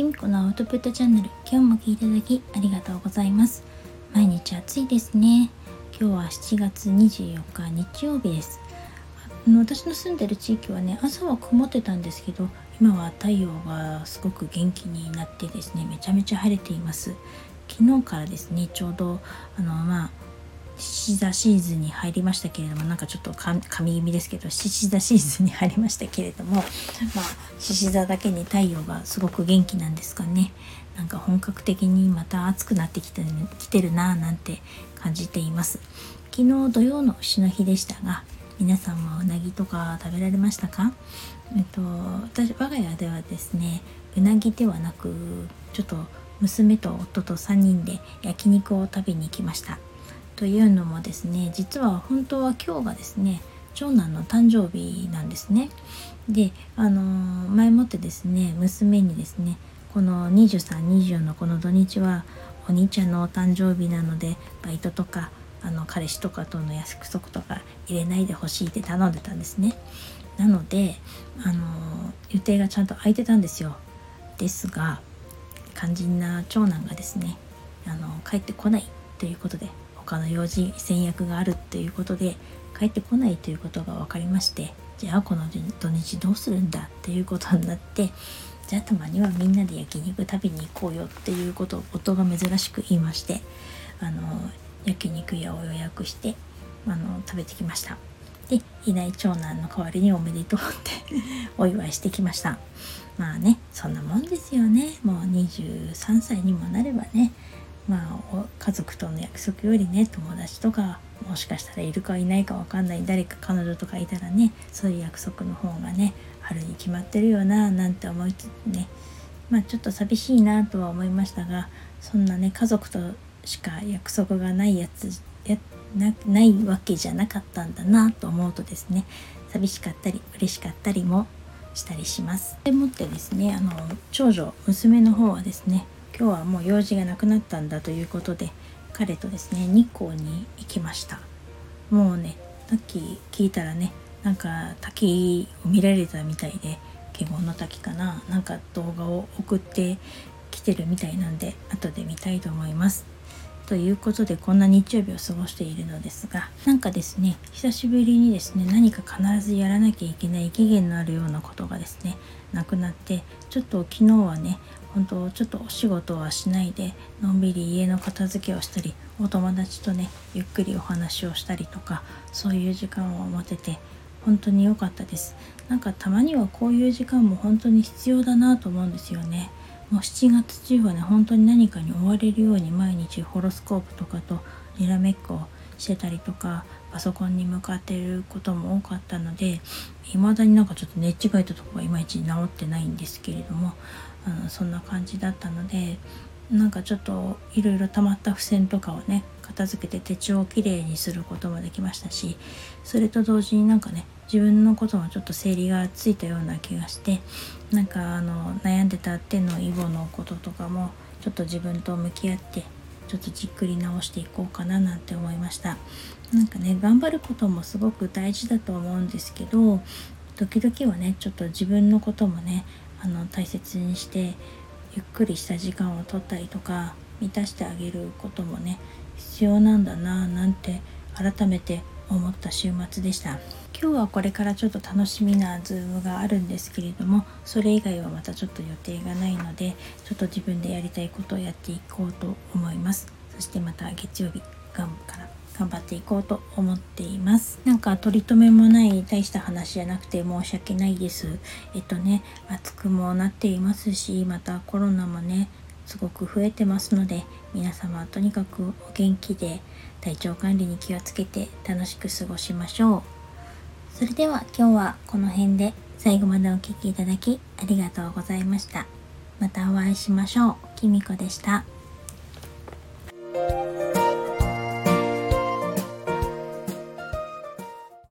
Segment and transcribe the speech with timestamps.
[0.00, 3.62] きみこのアウトプットチャンネル今日も聞いていただきありがとうございます。
[4.14, 5.50] 毎日暑いですね。
[6.00, 8.60] 今日は7月24日日曜日です。
[9.46, 12.48] あの私の住んでる地域はね朝は曇ってたんですけど
[12.80, 17.12] 今は太陽がすごく元気になってですねめちゃめちゃ晴れています。
[17.68, 19.20] 昨日からですねちょうど
[19.58, 20.10] あのまあ
[21.00, 26.64] 獅子座シーズンに入りましたけれどもなんかちょっと神気味ですけど獅子座シーズンに入りましたけれどもまあ
[27.58, 30.52] 獅子座だけに太陽がすごく元気なんですかね。
[30.98, 33.22] なんか本格的にまた暑くなってきて
[33.58, 34.60] きてるなぁなんて
[34.94, 35.80] 感じています。
[36.30, 38.22] 昨日土曜の牛の日でしたが
[38.58, 40.92] 皆さんもうなぎとか食べられましたか？
[41.56, 43.80] えっと私我が家ではですね
[44.18, 45.96] うなぎではなくちょっと
[46.42, 49.78] 娘と夫と3人で焼肉を食べに行きました。
[50.40, 53.42] というのもですね実は本当は今日がですね
[53.74, 55.68] 長男の誕生日なんですね。
[56.30, 59.58] であの前もってですね娘にですね
[59.92, 62.24] この2324のこの土日は
[62.70, 65.30] お兄ちゃんのお誕生日なのでバイトとか
[65.62, 69.76] あの彼氏とかとの約束とか入れないでほしいって頼んでたんですね。
[70.38, 70.96] なので
[71.44, 73.76] あの予定がちゃんと空いてたんですよ。
[74.38, 75.02] ですが
[75.78, 77.36] 肝心な長男がですね
[77.86, 78.86] あの帰ってこない
[79.18, 79.68] ということで
[80.10, 82.34] 他の用事戦略があるということで
[82.76, 85.44] 帰ってこないということが分かりましてじゃあこの
[85.78, 88.10] 土日どうするんだっていうことになって
[88.66, 93.40] じゃあたまにはみんなで焼肉食べに行こうよっていうことを夫が珍しく言いまして
[94.00, 94.20] あの
[94.84, 96.34] 焼肉屋を予約して
[96.88, 97.96] あの食べてきました。
[98.48, 100.90] でいない長男の代わりにおめでとうって
[101.56, 102.58] お祝いしてきました。
[103.16, 104.98] まあねそんなもんですよね。
[105.04, 107.32] もう23歳にもなればね
[107.90, 118.86] まあ家族との約束よりね友達とかもしかしたらいるかいないか分かんない誰か彼女とかいたらねそういう約束の方がね春に決まってるよななんて思いつつね
[119.50, 121.68] まあちょっと寂しいなとは思いましたが
[122.00, 123.00] そんなね家族と
[123.44, 125.56] しか約束がないやつや
[125.96, 129.04] なないわけじゃなかったんだなと思うとですね
[129.48, 131.26] 寂しかったり嬉しかったりも
[131.74, 132.56] したりします。
[132.64, 133.72] でもってですねあの
[134.12, 135.86] 長女娘の方はですね
[136.20, 138.50] 今日はもう用事がなくなったんだということで
[138.92, 141.18] 彼とですね日光に行きました。
[141.88, 142.36] もうね
[142.68, 143.90] さっき聞いたらね
[144.22, 146.76] なんか滝を見られたみたいで
[147.14, 149.96] 華厳の滝かななんか動画を送って
[150.50, 153.06] きてるみたいなんで後で見たいと思います。
[153.64, 162.18] ということでこんな日曜日を過ごしているのですがなんかですね久しぶりにですね何か必ずやらなきゃいけない期限のあるようなことがですね
[162.52, 164.58] なくなってちょっと昨日はね
[164.94, 172.02] 本当ちょっとお仕事はしないでのんびり家の片付けをしたりお友達とねゆっくりお話をしたりとか
[172.32, 173.78] そういう時間を持てて
[174.24, 175.34] 本当に良かったです。
[175.68, 179.50] なんかたまにはこういう時間も本当に必要だなと思うんですよね。
[179.90, 184.40] もう7月中はね本当に何かに追われるように毎日ホロスコープとかと
[184.78, 185.40] にらめっこ
[185.78, 189.60] してたりとかパソコンに向かってることも多かったので
[190.02, 193.72] 未だになんかちょっと寝違えたとこがいまいち治ってないんですけれども
[194.26, 195.98] あのそんな感じだったので
[196.50, 202.36] なんかちょっといろいろ溜まった付箋とかをね片付けて手帳をきれいにすることもできましたし
[202.82, 207.20] それと同時になんかね自分のこともちょっと整理がついたような気がして
[207.70, 210.90] なんかあの悩んでた手のイボのこととかも
[211.20, 212.64] ちょっと自分と向き合って
[213.10, 215.76] ちょっとじっくり直していこうかななんて思いました。
[216.32, 219.80] なんかね頑張ることもすごく大事だと思うんですけど
[220.36, 222.64] 時々はねちょっと自分のこともね
[223.02, 224.34] あの大切にして
[224.94, 228.78] ゆっくりした時間を取ったりとか満たしてあげることもね
[229.16, 230.80] 必要なんだななんて
[231.16, 233.38] 改めて思った週末でした。
[233.80, 243.06] 今日はこれからちょっと楽しみなズームがあるんですけれどもそれ以外はまたちょっと予定がないのでちょっと自分でやりたいことをやっていこうと思います。
[243.36, 244.42] そしてまた月曜日
[244.74, 245.28] がんから
[245.58, 247.58] 頑張っていこうと思っています。
[247.64, 251.38] なんか取り留めもない大した話じゃなくて申し訳ないです。
[251.74, 255.48] えっとね暑くもなっていますしまたコロナもね
[255.90, 259.60] すごく増えてますので皆様とにかくお元気で
[260.00, 263.02] 体調管理に気をつけて楽しく過ごしましょう。
[263.92, 268.86] それでは今日はこの辺で最後までお聴きいただきありがとうございました。
[269.40, 270.54] またお会いしましょう。
[270.76, 271.64] きみこでした。